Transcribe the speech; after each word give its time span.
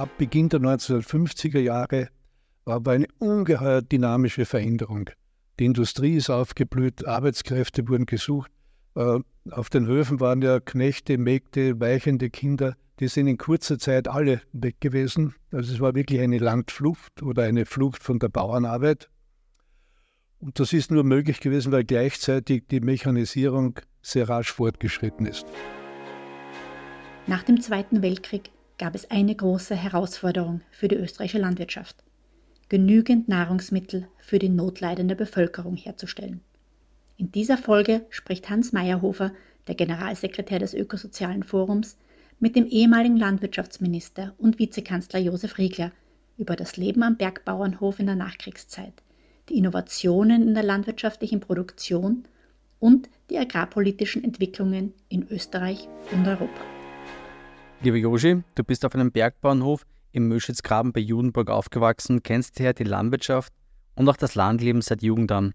ab 0.00 0.16
Beginn 0.16 0.48
der 0.48 0.60
1950er 0.60 1.58
Jahre 1.58 2.08
war 2.64 2.76
aber 2.76 2.92
eine 2.92 3.06
ungeheuer 3.18 3.82
dynamische 3.82 4.46
Veränderung. 4.46 5.10
Die 5.58 5.66
Industrie 5.66 6.16
ist 6.16 6.30
aufgeblüht, 6.30 7.06
Arbeitskräfte 7.06 7.86
wurden 7.86 8.06
gesucht. 8.06 8.50
Äh, 8.94 9.18
auf 9.50 9.68
den 9.68 9.86
Höfen 9.86 10.18
waren 10.18 10.40
ja 10.40 10.58
Knechte, 10.58 11.18
Mägde, 11.18 11.78
weichende 11.80 12.30
Kinder. 12.30 12.76
Die 12.98 13.08
sind 13.08 13.26
in 13.26 13.36
kurzer 13.36 13.78
Zeit 13.78 14.08
alle 14.08 14.40
weg 14.52 14.80
gewesen. 14.80 15.34
Also 15.52 15.74
es 15.74 15.80
war 15.80 15.94
wirklich 15.94 16.20
eine 16.20 16.38
Landflucht 16.38 17.22
oder 17.22 17.42
eine 17.42 17.66
Flucht 17.66 18.02
von 18.02 18.18
der 18.18 18.30
Bauernarbeit. 18.30 19.10
Und 20.38 20.58
das 20.58 20.72
ist 20.72 20.90
nur 20.90 21.04
möglich 21.04 21.40
gewesen, 21.40 21.72
weil 21.72 21.84
gleichzeitig 21.84 22.64
die 22.70 22.80
Mechanisierung 22.80 23.78
sehr 24.00 24.30
rasch 24.30 24.50
fortgeschritten 24.50 25.26
ist. 25.26 25.44
Nach 27.26 27.42
dem 27.42 27.60
Zweiten 27.60 28.00
Weltkrieg 28.00 28.50
gab 28.80 28.94
es 28.94 29.10
eine 29.10 29.34
große 29.34 29.76
Herausforderung 29.76 30.62
für 30.70 30.88
die 30.88 30.96
österreichische 30.96 31.38
Landwirtschaft. 31.38 31.96
Genügend 32.70 33.28
Nahrungsmittel 33.28 34.08
für 34.16 34.38
die 34.38 34.48
notleidende 34.48 35.14
Bevölkerung 35.14 35.76
herzustellen. 35.76 36.40
In 37.18 37.30
dieser 37.30 37.58
Folge 37.58 38.06
spricht 38.08 38.48
Hans 38.48 38.72
Meyerhofer, 38.72 39.32
der 39.66 39.74
Generalsekretär 39.74 40.60
des 40.60 40.72
Ökosozialen 40.72 41.42
Forums, 41.42 41.98
mit 42.38 42.56
dem 42.56 42.64
ehemaligen 42.64 43.18
Landwirtschaftsminister 43.18 44.34
und 44.38 44.58
Vizekanzler 44.58 45.20
Josef 45.20 45.58
Riegler 45.58 45.92
über 46.38 46.56
das 46.56 46.78
Leben 46.78 47.02
am 47.02 47.18
Bergbauernhof 47.18 48.00
in 48.00 48.06
der 48.06 48.16
Nachkriegszeit, 48.16 48.94
die 49.50 49.58
Innovationen 49.58 50.40
in 50.40 50.54
der 50.54 50.62
landwirtschaftlichen 50.62 51.40
Produktion 51.40 52.24
und 52.78 53.10
die 53.28 53.36
agrarpolitischen 53.36 54.24
Entwicklungen 54.24 54.94
in 55.10 55.28
Österreich 55.28 55.86
und 56.12 56.26
Europa. 56.26 56.79
Lieber 57.82 57.96
Joshi, 57.96 58.42
du 58.56 58.62
bist 58.62 58.84
auf 58.84 58.94
einem 58.94 59.10
Bergbauernhof 59.10 59.86
im 60.12 60.28
Möschitzgraben 60.28 60.92
bei 60.92 61.00
Judenburg 61.00 61.48
aufgewachsen, 61.48 62.22
kennst 62.22 62.60
daher 62.60 62.74
die 62.74 62.84
Landwirtschaft 62.84 63.54
und 63.94 64.06
auch 64.06 64.18
das 64.18 64.34
Landleben 64.34 64.82
seit 64.82 65.02
Jugend 65.02 65.32
an. 65.32 65.54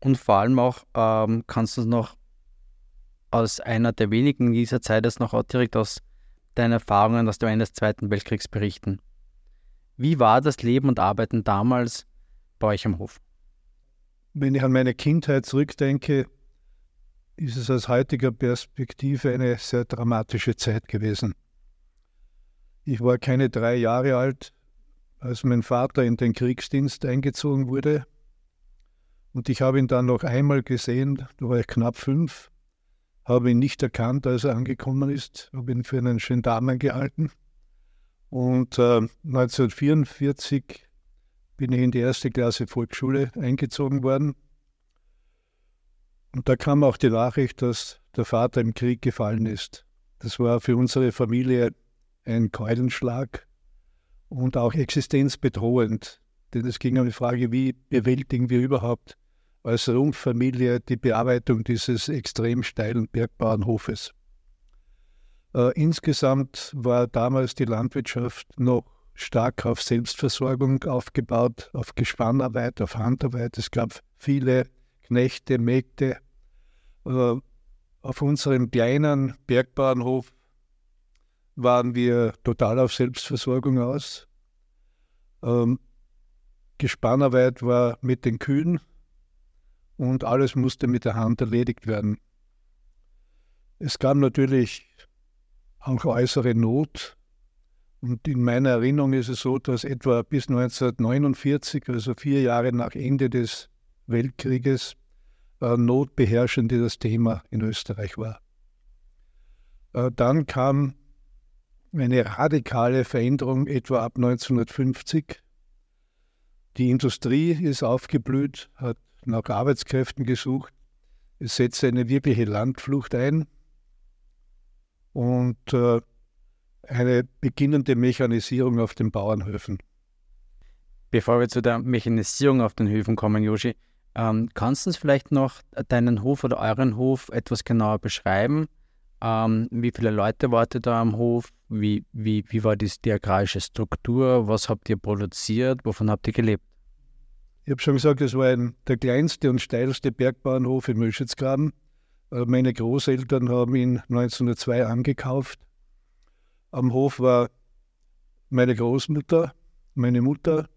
Und 0.00 0.16
vor 0.16 0.36
allem 0.36 0.58
auch 0.58 0.84
ähm, 0.94 1.44
kannst 1.46 1.76
du 1.76 1.82
uns 1.82 1.90
noch 1.90 2.16
aus 3.30 3.60
einer 3.60 3.92
der 3.92 4.10
wenigen 4.10 4.48
in 4.48 4.52
dieser 4.54 4.80
Zeit 4.80 5.04
jetzt 5.04 5.20
noch 5.20 5.40
direkt 5.42 5.76
aus 5.76 5.98
deinen 6.54 6.72
Erfahrungen 6.72 7.28
aus 7.28 7.38
dem 7.38 7.50
Ende 7.50 7.64
des 7.64 7.74
Zweiten 7.74 8.10
Weltkriegs 8.10 8.48
berichten. 8.48 8.98
Wie 9.98 10.18
war 10.18 10.40
das 10.40 10.62
Leben 10.62 10.88
und 10.88 10.98
Arbeiten 10.98 11.44
damals 11.44 12.06
bei 12.58 12.68
euch 12.68 12.86
am 12.86 12.98
Hof? 12.98 13.20
Wenn 14.32 14.54
ich 14.54 14.62
an 14.62 14.72
meine 14.72 14.94
Kindheit 14.94 15.44
zurückdenke, 15.44 16.26
ist 17.42 17.56
es 17.56 17.70
aus 17.70 17.88
heutiger 17.88 18.30
Perspektive 18.30 19.34
eine 19.34 19.58
sehr 19.58 19.84
dramatische 19.84 20.54
Zeit 20.54 20.86
gewesen. 20.86 21.34
Ich 22.84 23.00
war 23.00 23.18
keine 23.18 23.50
drei 23.50 23.74
Jahre 23.74 24.16
alt, 24.16 24.52
als 25.18 25.42
mein 25.42 25.64
Vater 25.64 26.04
in 26.04 26.16
den 26.16 26.34
Kriegsdienst 26.34 27.04
eingezogen 27.04 27.66
wurde. 27.66 28.06
Und 29.32 29.48
ich 29.48 29.60
habe 29.60 29.80
ihn 29.80 29.88
dann 29.88 30.06
noch 30.06 30.22
einmal 30.22 30.62
gesehen, 30.62 31.26
da 31.38 31.48
war 31.48 31.58
ich 31.58 31.66
knapp 31.66 31.96
fünf, 31.96 32.52
habe 33.24 33.50
ihn 33.50 33.58
nicht 33.58 33.82
erkannt, 33.82 34.24
als 34.24 34.44
er 34.44 34.54
angekommen 34.54 35.10
ist, 35.10 35.50
habe 35.52 35.72
ihn 35.72 35.82
für 35.82 35.98
einen 35.98 36.18
Gendarmen 36.18 36.78
gehalten. 36.78 37.32
Und 38.30 38.78
äh, 38.78 39.08
1944 39.24 40.86
bin 41.56 41.72
ich 41.72 41.80
in 41.80 41.90
die 41.90 41.98
erste 41.98 42.30
Klasse 42.30 42.68
Volksschule 42.68 43.32
eingezogen 43.34 44.04
worden. 44.04 44.36
Und 46.34 46.48
da 46.48 46.56
kam 46.56 46.82
auch 46.82 46.96
die 46.96 47.10
Nachricht, 47.10 47.62
dass 47.62 48.00
der 48.16 48.24
Vater 48.24 48.60
im 48.60 48.74
Krieg 48.74 49.02
gefallen 49.02 49.46
ist. 49.46 49.84
Das 50.18 50.38
war 50.38 50.60
für 50.60 50.76
unsere 50.76 51.12
Familie 51.12 51.74
ein 52.24 52.50
Keulenschlag 52.52 53.46
und 54.28 54.56
auch 54.56 54.74
existenzbedrohend. 54.74 56.20
Denn 56.54 56.66
es 56.66 56.78
ging 56.78 56.98
um 56.98 57.06
die 57.06 57.12
Frage, 57.12 57.52
wie 57.52 57.72
bewältigen 57.72 58.50
wir 58.50 58.60
überhaupt 58.60 59.16
als 59.62 59.88
Rumpffamilie 59.88 60.80
die 60.80 60.96
Bearbeitung 60.96 61.64
dieses 61.64 62.08
extrem 62.08 62.62
steilen 62.62 63.08
Bergbauernhofes. 63.08 64.12
Äh, 65.54 65.72
insgesamt 65.80 66.72
war 66.74 67.06
damals 67.06 67.54
die 67.54 67.64
Landwirtschaft 67.64 68.58
noch 68.58 68.84
stark 69.14 69.66
auf 69.66 69.82
Selbstversorgung 69.82 70.82
aufgebaut, 70.84 71.70
auf 71.74 71.94
Gespannarbeit, 71.94 72.80
auf 72.80 72.96
Handarbeit. 72.96 73.58
Es 73.58 73.70
gab 73.70 74.00
viele 74.16 74.64
Knechte, 75.12 75.58
Mägde. 75.58 76.16
Äh, 77.04 77.34
auf 78.00 78.22
unserem 78.22 78.70
kleinen 78.70 79.36
Bergbauernhof 79.46 80.32
waren 81.54 81.94
wir 81.94 82.32
total 82.44 82.78
auf 82.78 82.94
Selbstversorgung 82.94 83.78
aus. 83.78 84.26
Ähm, 85.42 85.78
Gespannarbeit 86.78 87.62
war 87.62 87.98
mit 88.00 88.24
den 88.24 88.38
Kühen 88.38 88.80
und 89.98 90.24
alles 90.24 90.56
musste 90.56 90.86
mit 90.86 91.04
der 91.04 91.14
Hand 91.14 91.42
erledigt 91.42 91.86
werden. 91.86 92.18
Es 93.78 93.98
gab 93.98 94.16
natürlich 94.16 94.88
auch 95.78 96.06
äußere 96.06 96.54
Not. 96.54 97.18
Und 98.00 98.26
in 98.26 98.42
meiner 98.42 98.70
Erinnerung 98.70 99.12
ist 99.12 99.28
es 99.28 99.40
so, 99.40 99.58
dass 99.58 99.84
etwa 99.84 100.22
bis 100.22 100.48
1949, 100.48 101.86
also 101.88 102.14
vier 102.14 102.40
Jahre 102.40 102.72
nach 102.72 102.94
Ende 102.94 103.28
des 103.28 103.68
Weltkrieges, 104.06 104.96
äh, 105.62 105.76
notbeherrschend 105.76 106.72
das 106.72 106.98
Thema 106.98 107.42
in 107.50 107.62
Österreich 107.62 108.18
war. 108.18 108.40
Äh, 109.92 110.10
dann 110.14 110.46
kam 110.46 110.94
eine 111.92 112.38
radikale 112.38 113.04
Veränderung 113.04 113.66
etwa 113.66 114.04
ab 114.04 114.16
1950. 114.16 115.40
Die 116.78 116.90
Industrie 116.90 117.52
ist 117.52 117.82
aufgeblüht, 117.82 118.70
hat 118.74 118.96
nach 119.24 119.44
Arbeitskräften 119.44 120.24
gesucht. 120.24 120.72
Es 121.38 121.56
setzte 121.56 121.88
eine 121.88 122.08
wirkliche 122.08 122.44
Landflucht 122.44 123.14
ein 123.14 123.46
und 125.12 125.72
äh, 125.72 126.00
eine 126.88 127.24
beginnende 127.40 127.94
Mechanisierung 127.94 128.80
auf 128.80 128.94
den 128.94 129.10
Bauernhöfen. 129.10 129.78
Bevor 131.10 131.40
wir 131.40 131.48
zu 131.48 131.60
der 131.60 131.78
Mechanisierung 131.78 132.62
auf 132.62 132.74
den 132.74 132.88
Höfen 132.88 133.16
kommen, 133.16 133.42
Joshi, 133.42 133.76
ähm, 134.14 134.48
kannst 134.54 134.84
du 134.84 134.90
uns 134.90 134.96
vielleicht 134.96 135.32
noch 135.32 135.62
deinen 135.88 136.22
Hof 136.22 136.44
oder 136.44 136.58
euren 136.58 136.96
Hof 136.96 137.28
etwas 137.30 137.64
genauer 137.64 137.98
beschreiben? 137.98 138.66
Ähm, 139.22 139.68
wie 139.70 139.92
viele 139.94 140.10
Leute 140.10 140.50
wart 140.50 140.74
ihr 140.74 140.80
da 140.80 141.00
am 141.00 141.16
Hof? 141.16 141.48
Wie, 141.68 142.04
wie, 142.12 142.44
wie 142.48 142.64
war 142.64 142.76
das, 142.76 143.00
die 143.00 143.12
agrarische 143.12 143.60
Struktur? 143.60 144.48
Was 144.48 144.68
habt 144.68 144.90
ihr 144.90 144.96
produziert? 144.96 145.84
Wovon 145.84 146.10
habt 146.10 146.26
ihr 146.26 146.32
gelebt? 146.32 146.64
Ich 147.64 147.70
habe 147.70 147.80
schon 147.80 147.94
gesagt, 147.94 148.20
es 148.20 148.34
war 148.34 148.48
ein, 148.48 148.74
der 148.88 148.96
kleinste 148.96 149.48
und 149.48 149.60
steilste 149.60 150.10
Bergbauernhof 150.10 150.88
in 150.88 150.98
Mölschitzgraben. 150.98 151.72
Äh, 152.32 152.44
meine 152.46 152.72
Großeltern 152.72 153.48
haben 153.48 153.74
ihn 153.76 153.98
1902 154.10 154.84
angekauft. 154.84 155.60
Am 156.72 156.92
Hof 156.92 157.20
war 157.20 157.48
meine 158.50 158.74
Großmutter, 158.74 159.54
meine 159.94 160.20
Mutter, 160.20 160.68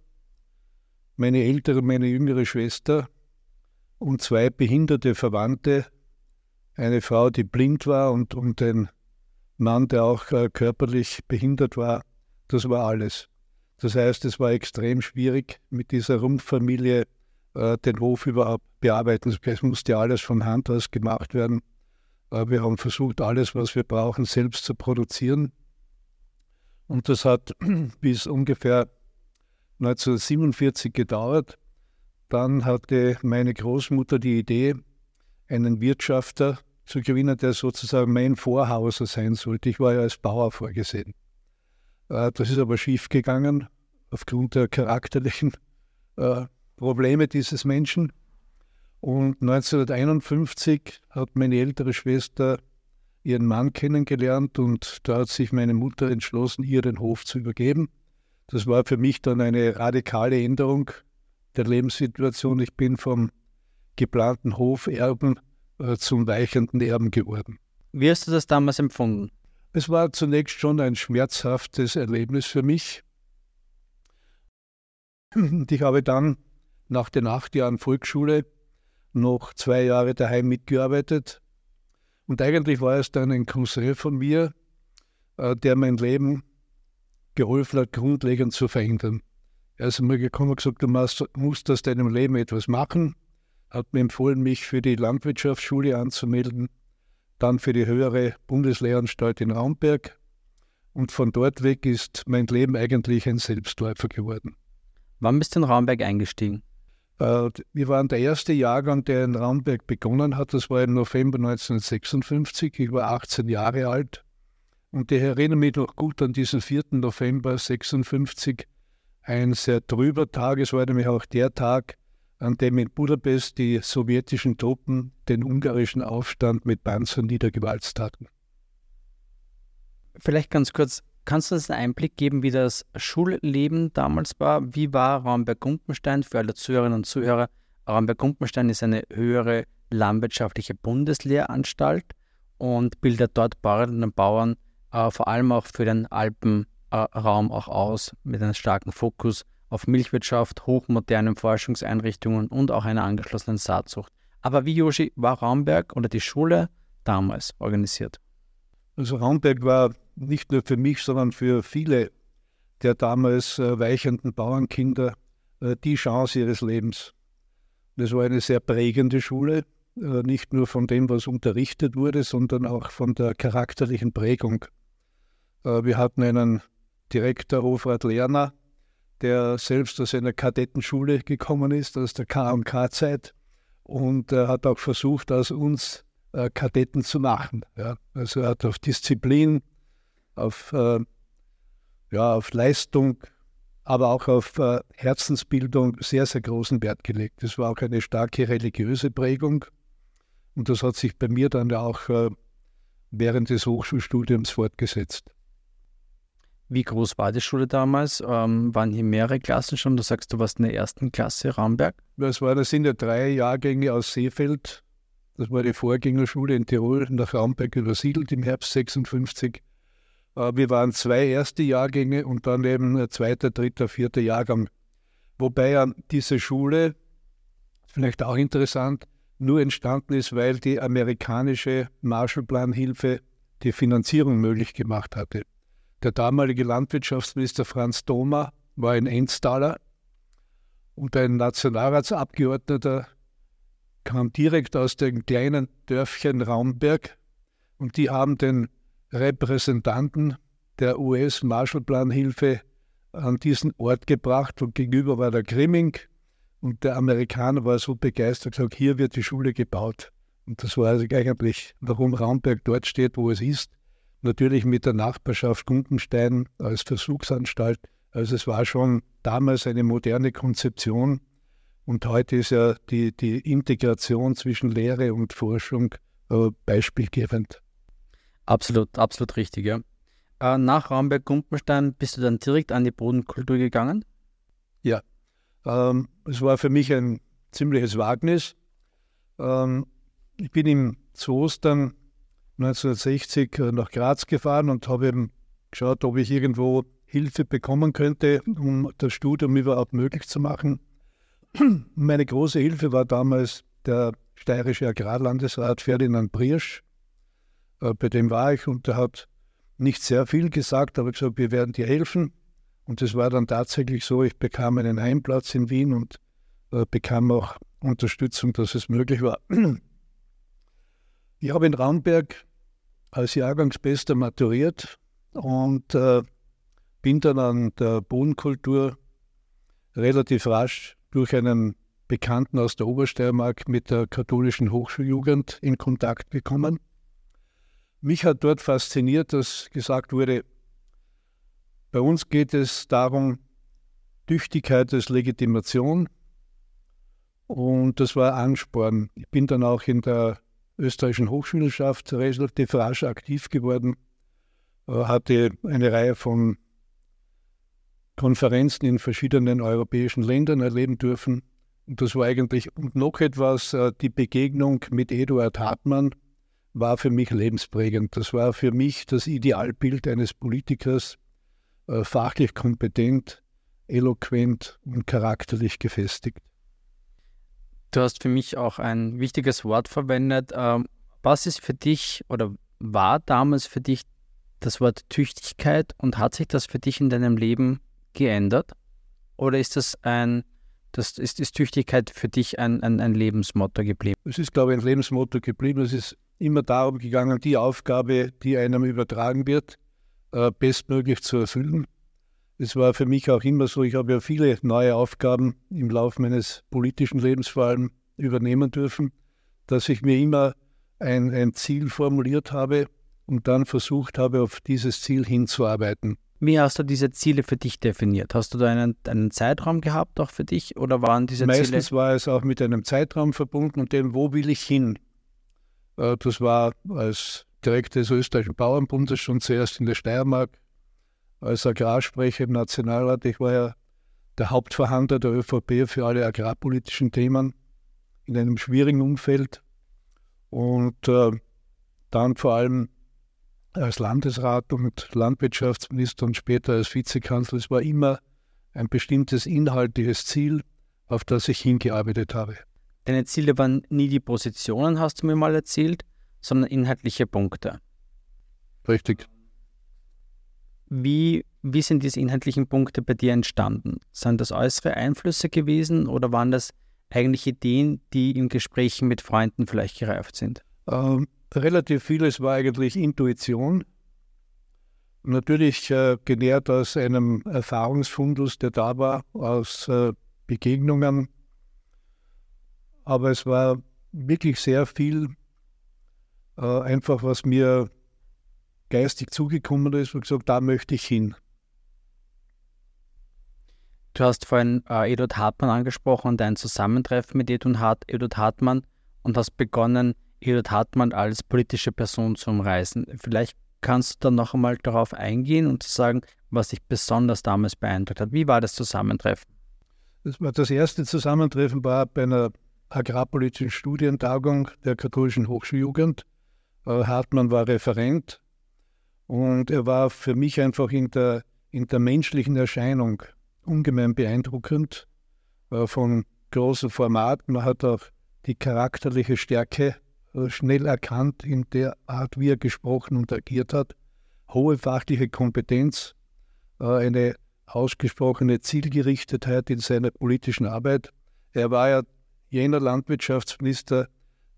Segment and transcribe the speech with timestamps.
[1.17, 3.09] meine ältere und meine jüngere Schwester
[3.97, 5.85] und zwei behinderte Verwandte,
[6.75, 8.89] eine Frau, die blind war und, und ein
[9.57, 12.03] Mann, der auch äh, körperlich behindert war.
[12.47, 13.29] Das war alles.
[13.77, 17.05] Das heißt, es war extrem schwierig, mit dieser Rumpffamilie
[17.55, 19.29] äh, den Hof überhaupt bearbeiten.
[19.43, 21.61] Es musste alles von Hand aus gemacht werden.
[22.31, 25.51] Äh, wir haben versucht, alles, was wir brauchen, selbst zu produzieren.
[26.87, 27.51] Und das hat
[28.01, 28.89] bis ungefähr
[29.79, 31.57] 1947 gedauert.
[32.29, 34.75] Dann hatte meine Großmutter die Idee,
[35.47, 39.69] einen Wirtschafter zu gewinnen, der sozusagen mein Vorhauser sein sollte.
[39.69, 41.13] Ich war ja als Bauer vorgesehen.
[42.09, 43.67] Äh, das ist aber schiefgegangen
[44.09, 45.53] aufgrund der charakterlichen
[46.17, 46.45] äh,
[46.77, 48.11] Probleme dieses Menschen.
[49.01, 52.59] Und 1951 hat meine ältere Schwester
[53.23, 57.89] ihren Mann kennengelernt und da hat sich meine Mutter entschlossen, ihr den Hof zu übergeben.
[58.47, 60.91] Das war für mich dann eine radikale Änderung
[61.57, 62.59] der Lebenssituation.
[62.59, 63.31] Ich bin vom
[63.95, 65.39] geplanten Hoferben
[65.79, 67.59] äh, zum weichenden Erben geworden.
[67.91, 69.31] Wie hast du das damals empfunden?
[69.73, 73.03] Es war zunächst schon ein schmerzhaftes Erlebnis für mich.
[75.33, 76.37] Und ich habe dann
[76.87, 78.45] nach den acht Jahren Volksschule
[79.11, 81.41] noch zwei Jahre daheim mitgearbeitet.
[82.25, 84.53] Und eigentlich war es dann ein Cousin von mir,
[85.37, 86.43] äh, der mein Leben
[87.35, 89.21] geholfen hat, grundlegend zu verändern.
[89.77, 93.15] Er ist mir gekommen und gesagt, du musst aus deinem Leben etwas machen.
[93.69, 96.69] Hat mir empfohlen, mich für die Landwirtschaftsschule anzumelden,
[97.39, 100.17] dann für die höhere Bundeslehranstalt in Raumberg.
[100.93, 104.55] Und von dort weg ist mein Leben eigentlich ein Selbstläufer geworden.
[105.19, 106.63] Wann bist du in Raumberg eingestiegen?
[107.19, 110.53] Äh, wir waren der erste Jahrgang, der in Raumberg begonnen hat.
[110.53, 112.79] Das war im November 1956.
[112.79, 114.23] Ich war 18 Jahre alt.
[114.91, 116.83] Und ich erinnere mich noch gut an diesen 4.
[116.91, 118.65] November 1956
[119.25, 120.59] ein sehr trüber Tag.
[120.59, 121.97] Es war nämlich auch der Tag,
[122.39, 128.27] an dem in Budapest die sowjetischen Truppen den ungarischen Aufstand mit Panzern niedergewalzt hatten.
[130.17, 134.75] Vielleicht ganz kurz, kannst du uns einen Einblick geben, wie das Schulleben damals war?
[134.75, 137.49] Wie war Raumberg-Gumpenstein für alle Zuhörerinnen und Zuhörer?
[137.87, 142.05] Raumberg-Gumpenstein ist eine höhere landwirtschaftliche Bundeslehranstalt
[142.57, 144.55] und bildet dort Bauern und Bauern
[144.91, 146.67] äh, vor allem auch für den Alpen
[147.03, 153.57] Raum auch aus, mit einem starken Fokus auf Milchwirtschaft, hochmodernen Forschungseinrichtungen und auch einer angeschlossenen
[153.57, 154.13] Saatzucht.
[154.41, 156.69] Aber wie Yoshi war Raumberg oder die Schule
[157.03, 158.19] damals organisiert?
[158.95, 162.11] Also Raumberg war nicht nur für mich, sondern für viele
[162.81, 165.13] der damals äh, weichenden Bauernkinder
[165.61, 167.13] äh, die Chance ihres Lebens.
[167.95, 169.65] Das war eine sehr prägende Schule,
[169.97, 174.65] äh, nicht nur von dem, was unterrichtet wurde, sondern auch von der charakterlichen Prägung.
[175.63, 176.61] Wir hatten einen
[177.13, 178.53] Direktor Hofrat Lerner,
[179.21, 183.33] der selbst aus einer Kadettenschule gekommen ist, aus der KMK-Zeit
[183.83, 186.03] und äh, hat auch versucht, aus uns
[186.33, 187.65] äh, Kadetten zu machen.
[187.77, 187.97] Ja.
[188.13, 189.61] Also er hat auf Disziplin,
[190.35, 190.99] auf, äh,
[192.11, 193.17] ja, auf Leistung,
[193.83, 197.43] aber auch auf äh, Herzensbildung sehr, sehr großen Wert gelegt.
[197.43, 199.65] Das war auch eine starke religiöse Prägung
[200.55, 202.29] und das hat sich bei mir dann auch äh,
[203.11, 205.34] während des Hochschulstudiums fortgesetzt.
[206.67, 208.23] Wie groß war die Schule damals?
[208.27, 209.97] Ähm, waren hier mehrere Klassen schon?
[209.97, 211.95] Du sagst, du warst in der ersten Klasse Ramberg.
[212.17, 214.83] Das, war, das sind ja drei Jahrgänge aus Seefeld.
[215.37, 219.61] Das war die Vorgängerschule in Tirol nach Ramberg übersiedelt im Herbst 56.
[220.35, 224.67] Äh, wir waren zwei erste Jahrgänge und dann eben ein zweiter, dritter, vierter Jahrgang.
[225.37, 226.95] Wobei ja diese Schule,
[227.85, 229.05] vielleicht auch interessant,
[229.37, 233.19] nur entstanden ist, weil die amerikanische Marshallplanhilfe
[233.63, 235.43] die Finanzierung möglich gemacht hatte.
[236.03, 239.79] Der damalige Landwirtschaftsminister Franz Thoma war ein Enztaler
[240.95, 243.07] und ein Nationalratsabgeordneter
[244.03, 247.17] kam direkt aus dem kleinen Dörfchen Raumberg
[247.77, 248.69] und die haben den
[249.11, 250.37] Repräsentanten
[250.79, 252.61] der US-Marshallplanhilfe
[253.11, 255.97] an diesen Ort gebracht und gegenüber war der Grimming
[256.61, 260.11] und der Amerikaner war so begeistert, gesagt, hier wird die Schule gebaut.
[260.45, 263.71] Und das war also eigentlich, warum Raumberg dort steht, wo es ist
[264.25, 267.79] natürlich mit der Nachbarschaft Gundenstein als Versuchsanstalt.
[268.11, 271.21] Also es war schon damals eine moderne Konzeption
[271.85, 275.93] und heute ist ja die, die Integration zwischen Lehre und Forschung
[276.29, 277.61] äh, beispielgebend.
[278.45, 279.79] Absolut, absolut richtig, ja.
[280.39, 284.03] Äh, nach Raumberg-Gumpenstein bist du dann direkt an die Bodenkultur gegangen?
[284.81, 285.01] Ja,
[285.65, 287.21] ähm, es war für mich ein
[287.51, 288.55] ziemliches Wagnis.
[289.39, 289.85] Ähm,
[290.37, 291.93] ich bin im Zoos dann
[292.57, 295.31] 1960 äh, nach Graz gefahren und habe eben
[295.71, 300.79] geschaut, ob ich irgendwo Hilfe bekommen könnte, um das Studium überhaupt möglich zu machen.
[301.95, 306.83] Meine große Hilfe war damals der steirische Agrarlandesrat Ferdinand Briersch.
[307.81, 309.27] Äh, bei dem war ich und der hat
[309.77, 312.33] nicht sehr viel gesagt, aber gesagt, wir werden dir helfen.
[312.85, 316.19] Und es war dann tatsächlich so, ich bekam einen Heimplatz in Wien und
[316.71, 319.39] äh, bekam auch Unterstützung, dass es möglich war.
[321.45, 322.43] Ich habe in Raumberg
[323.11, 324.97] als Jahrgangsbester maturiert
[325.33, 326.23] und äh,
[327.03, 328.97] bin dann an der Bodenkultur
[329.95, 331.75] relativ rasch durch einen
[332.07, 336.79] Bekannten aus der Obersteiermark mit der katholischen Hochschuljugend in Kontakt gekommen.
[338.01, 340.45] Mich hat dort fasziniert, dass gesagt wurde,
[341.91, 343.37] bei uns geht es darum,
[344.25, 346.09] Tüchtigkeit als Legitimation
[347.45, 349.11] und das war Ansporn.
[349.13, 350.39] Ich bin dann auch in der
[350.77, 353.95] österreichischen Hochschulschaft relativ rasch aktiv geworden,
[354.87, 356.57] äh, hatte eine Reihe von
[358.15, 361.43] Konferenzen in verschiedenen europäischen Ländern erleben dürfen.
[361.87, 366.11] Und das war eigentlich und noch etwas, äh, die Begegnung mit Eduard Hartmann,
[366.73, 368.17] war für mich lebensprägend.
[368.17, 371.17] Das war für mich das Idealbild eines Politikers,
[371.87, 373.43] äh, fachlich kompetent,
[373.87, 376.39] eloquent und charakterlich gefestigt.
[377.95, 380.51] Du hast für mich auch ein wichtiges Wort verwendet.
[380.53, 380.85] Ähm,
[381.23, 384.01] was ist für dich oder war damals für dich
[384.59, 387.79] das Wort Tüchtigkeit und hat sich das für dich in deinem Leben
[388.11, 388.73] geändert?
[389.37, 390.43] Oder ist das ein,
[390.91, 394.19] das ist, ist Tüchtigkeit für dich ein, ein, ein Lebensmotto geblieben?
[394.25, 395.79] Es ist, glaube ich, ein Lebensmotto geblieben.
[395.79, 399.75] Es ist immer darum gegangen, die Aufgabe, die einem übertragen wird,
[400.33, 401.87] äh, bestmöglich zu erfüllen.
[402.57, 406.21] Es war für mich auch immer so, ich habe ja viele neue Aufgaben im Laufe
[406.21, 409.11] meines politischen Lebens vor allem übernehmen dürfen,
[409.67, 410.53] dass ich mir immer
[410.99, 412.87] ein, ein Ziel formuliert habe
[413.25, 416.17] und dann versucht habe, auf dieses Ziel hinzuarbeiten.
[416.39, 418.35] Wie hast du diese Ziele für dich definiert?
[418.35, 421.77] Hast du da einen, einen Zeitraum gehabt auch für dich oder waren diese Meistens Ziele?
[421.77, 424.99] Meistens war es auch mit einem Zeitraum verbunden und dem, wo will ich hin?
[425.97, 430.51] Äh, das war als Direktor des österreichischen Bauernbundes schon zuerst in der Steiermark,
[431.39, 433.25] als Agrarsprecher im Nationalrat.
[433.25, 433.75] Ich war ja
[434.37, 437.53] der Hauptverhandler der ÖVP für alle agrarpolitischen Themen
[438.25, 439.61] in einem schwierigen Umfeld
[440.49, 441.31] und äh,
[442.11, 442.89] dann vor allem
[443.73, 447.57] als Landesrat und Landwirtschaftsminister und später als Vizekanzler.
[447.57, 448.19] Es war immer
[448.73, 450.61] ein bestimmtes inhaltliches Ziel,
[451.07, 452.57] auf das ich hingearbeitet habe.
[453.05, 456.03] Deine Ziele waren nie die Positionen, hast du mir mal erzählt,
[456.41, 457.79] sondern inhaltliche Punkte.
[458.87, 459.27] Richtig.
[460.89, 463.97] Wie, wie sind diese inhaltlichen Punkte bei dir entstanden?
[464.11, 466.71] Sind das äußere Einflüsse gewesen oder waren das
[467.09, 470.63] eigentlich Ideen, die in Gesprächen mit Freunden vielleicht gereift sind?
[470.87, 473.83] Ähm, relativ vieles war eigentlich Intuition.
[475.23, 480.13] Natürlich äh, genährt aus einem Erfahrungsfundus, der da war, aus äh,
[480.45, 481.29] Begegnungen.
[483.05, 485.29] Aber es war wirklich sehr viel
[486.57, 487.89] äh, einfach, was mir
[488.89, 491.35] geistig zugekommen ist und gesagt, da möchte ich hin.
[494.13, 498.85] Du hast vorhin äh, Eduard Hartmann angesprochen und dein Zusammentreffen mit Eduard Hartmann
[499.23, 503.05] und hast begonnen, Eduard Hartmann als politische Person zu umreißen.
[503.17, 508.21] Vielleicht kannst du dann noch einmal darauf eingehen und sagen, was dich besonders damals beeindruckt
[508.21, 508.31] hat.
[508.31, 509.45] Wie war das Zusammentreffen?
[510.23, 512.51] Das, war das erste Zusammentreffen war bei einer
[512.89, 516.25] agrarpolitischen Studientagung der katholischen Hochschuljugend.
[516.85, 518.39] Äh, Hartmann war Referent
[519.27, 523.23] und er war für mich einfach in der, in der menschlichen Erscheinung
[523.65, 525.07] ungemein beeindruckend,
[525.71, 527.47] äh, von großem Format.
[527.47, 528.01] Man hat auch
[528.45, 529.95] die charakterliche Stärke
[530.33, 533.95] äh, schnell erkannt in der Art, wie er gesprochen und agiert hat.
[534.53, 536.15] Hohe fachliche Kompetenz,
[536.79, 541.11] äh, eine ausgesprochene Zielgerichtetheit in seiner politischen Arbeit.
[541.51, 542.01] Er war ja
[542.49, 544.07] jener Landwirtschaftsminister,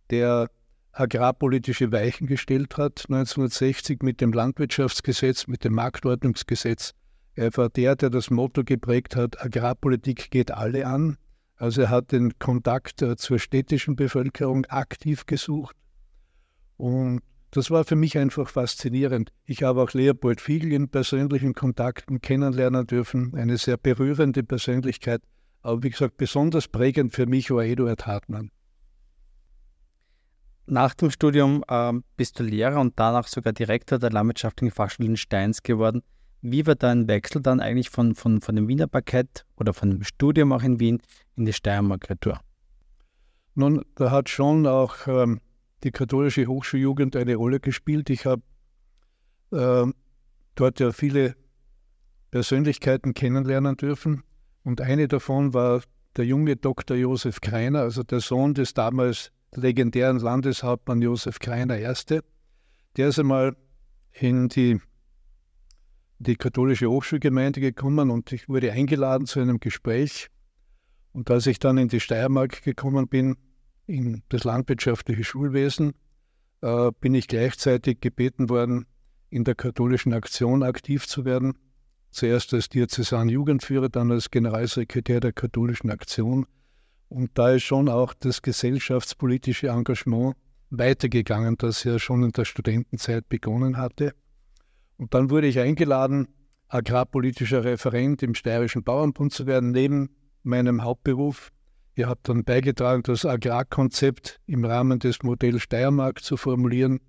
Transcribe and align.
der 0.10 0.50
agrarpolitische 1.00 1.92
Weichen 1.92 2.28
gestellt 2.28 2.78
hat, 2.78 3.06
1960 3.08 4.02
mit 4.02 4.22
dem 4.22 4.34
Landwirtschaftsgesetz, 4.34 5.48
mit 5.48 5.64
dem 5.64 5.74
Marktordnungsgesetz. 5.74 6.94
Er 7.36 7.56
war 7.56 7.70
der, 7.70 7.96
der 7.96 8.10
das 8.10 8.30
Motto 8.30 8.64
geprägt 8.64 9.16
hat, 9.16 9.42
Agrarpolitik 9.44 10.32
geht 10.32 10.52
alle 10.52 10.88
an. 10.88 11.18
Also 11.56 11.84
er 11.84 11.90
hat 11.90 12.12
den 12.12 12.38
Kontakt 12.40 13.02
äh, 13.02 13.16
zur 13.16 13.40
städtischen 13.40 13.96
Bevölkerung 13.96 14.66
aktiv 14.66 15.26
gesucht. 15.26 15.76
Und 16.78 17.22
das 17.52 17.72
war 17.72 17.84
für 17.84 17.96
mich 17.96 18.18
einfach 18.18 18.50
faszinierend. 18.50 19.32
Ich 19.46 19.64
habe 19.64 19.82
auch 19.82 19.94
Leopold 19.94 20.42
Fiegel 20.42 20.74
in 20.74 20.90
persönlichen 20.90 21.54
Kontakten 21.54 22.22
kennenlernen 22.22 22.86
dürfen, 22.86 23.34
eine 23.36 23.58
sehr 23.58 23.78
berührende 23.78 24.44
Persönlichkeit. 24.44 25.22
Aber 25.62 25.82
wie 25.84 25.90
gesagt, 25.90 26.18
besonders 26.18 26.68
prägend 26.68 27.14
für 27.14 27.26
mich 27.26 27.50
war 27.50 27.64
Eduard 27.64 28.06
Hartmann. 28.06 28.52
Nach 30.70 30.94
dem 30.94 31.12
Studium 31.12 31.64
äh, 31.70 31.94
bist 32.18 32.40
du 32.40 32.44
Lehrer 32.44 32.82
und 32.82 33.00
danach 33.00 33.28
sogar 33.28 33.54
Direktor 33.54 34.00
der 34.00 34.12
Landwirtschaftlichen 34.12 34.74
Fachschule 34.74 35.08
in 35.08 35.16
Steins 35.16 35.64
geworden. 35.64 36.04
Wie 36.42 36.68
war 36.68 36.76
dein 36.76 37.08
Wechsel 37.08 37.42
dann 37.42 37.62
eigentlich 37.62 37.90
von, 37.90 38.16
von, 38.16 38.42
von 38.42 38.56
dem 38.56 38.68
Wiener 38.68 38.88
Parkett 38.88 39.46
oder 39.56 39.74
von 39.74 39.90
dem 39.90 40.04
Studium 40.04 40.52
auch 40.52 40.64
in 40.64 40.82
Wien 40.82 41.02
in 41.38 41.46
die 41.46 41.54
Steiermark 41.54 42.10
Retour? 42.10 42.42
Nun, 43.56 43.86
da 43.96 44.12
hat 44.12 44.28
schon 44.28 44.68
auch 44.68 45.08
ähm, 45.08 45.40
die 45.86 45.92
katholische 45.92 46.48
Hochschuljugend 46.48 47.16
eine 47.16 47.36
Rolle 47.36 47.62
gespielt. 47.62 48.10
Ich 48.10 48.26
habe 48.26 48.42
äh, 49.52 49.90
dort 50.56 50.80
ja 50.82 50.92
viele 50.92 51.36
Persönlichkeiten 52.32 53.14
kennenlernen 53.14 53.78
dürfen. 53.78 54.24
Und 54.66 54.82
eine 54.82 55.08
davon 55.08 55.54
war 55.54 55.82
der 56.18 56.26
junge 56.26 56.58
Dr. 56.58 56.98
Josef 56.98 57.40
Kreiner, 57.40 57.80
also 57.80 58.04
der 58.04 58.20
Sohn 58.20 58.54
des 58.54 58.74
damals 58.74 59.32
legendären 59.56 60.20
Landeshauptmann 60.20 61.02
Josef 61.02 61.40
Kreiner 61.40 61.80
I. 61.80 62.20
Der 62.96 63.08
ist 63.10 63.20
einmal 63.20 63.56
in 64.12 64.50
die 64.50 64.80
die 66.20 66.36
katholische 66.36 66.90
Hochschulgemeinde 66.90 67.62
gekommen 67.62 68.10
und 68.10 68.32
ich 68.32 68.50
wurde 68.50 68.72
eingeladen 68.72 69.28
zu 69.28 69.40
einem 69.40 69.60
Gespräch. 69.60 70.30
Und 71.14 71.30
als 71.30 71.48
ich 71.48 71.60
dann 71.60 71.78
in 71.78 71.90
die 71.90 72.00
Steiermark 72.00 72.64
gekommen 72.64 73.08
bin, 73.08 73.38
in 73.86 74.24
das 74.30 74.44
landwirtschaftliche 74.44 75.24
Schulwesen, 75.24 75.94
äh, 76.62 76.92
bin 77.00 77.14
ich 77.14 77.28
gleichzeitig 77.28 78.02
gebeten 78.02 78.50
worden, 78.50 78.86
in 79.30 79.44
der 79.44 79.56
katholischen 79.56 80.14
Aktion 80.14 80.64
aktiv 80.64 81.08
zu 81.08 81.26
werden. 81.26 81.58
Zuerst 82.10 82.54
als 82.54 82.70
Diözesan-Jugendführer, 82.70 83.90
dann 83.90 84.12
als 84.12 84.32
Generalsekretär 84.32 85.20
der 85.20 85.34
katholischen 85.34 85.92
Aktion. 85.92 86.46
Und 87.10 87.32
da 87.36 87.52
ist 87.52 87.64
schon 87.64 87.90
auch 87.90 88.14
das 88.14 88.42
gesellschaftspolitische 88.42 89.68
Engagement 89.70 90.36
weitergegangen, 90.70 91.58
das 91.58 91.84
ja 91.84 92.00
schon 92.00 92.24
in 92.24 92.32
der 92.32 92.46
Studentenzeit 92.46 93.30
begonnen 93.30 93.78
hatte. 93.78 94.14
Und 94.98 95.14
dann 95.14 95.30
wurde 95.30 95.48
ich 95.48 95.60
eingeladen, 95.60 96.28
agrarpolitischer 96.68 97.64
Referent 97.64 98.24
im 98.24 98.36
Steirischen 98.36 98.84
Bauernbund 98.84 99.32
zu 99.32 99.46
werden, 99.46 99.72
neben 99.72 100.10
meinem 100.44 100.84
Hauptberuf. 100.84 101.52
Ich 101.96 102.06
habe 102.06 102.20
dann 102.24 102.44
beigetragen, 102.44 103.04
das 103.04 103.26
Agrarkonzept 103.26 104.40
im 104.46 104.66
Rahmen 104.66 105.00
des 105.00 105.24
Modells 105.24 105.62
Steiermark 105.62 106.24
zu 106.24 106.36
formulieren. 106.36 107.00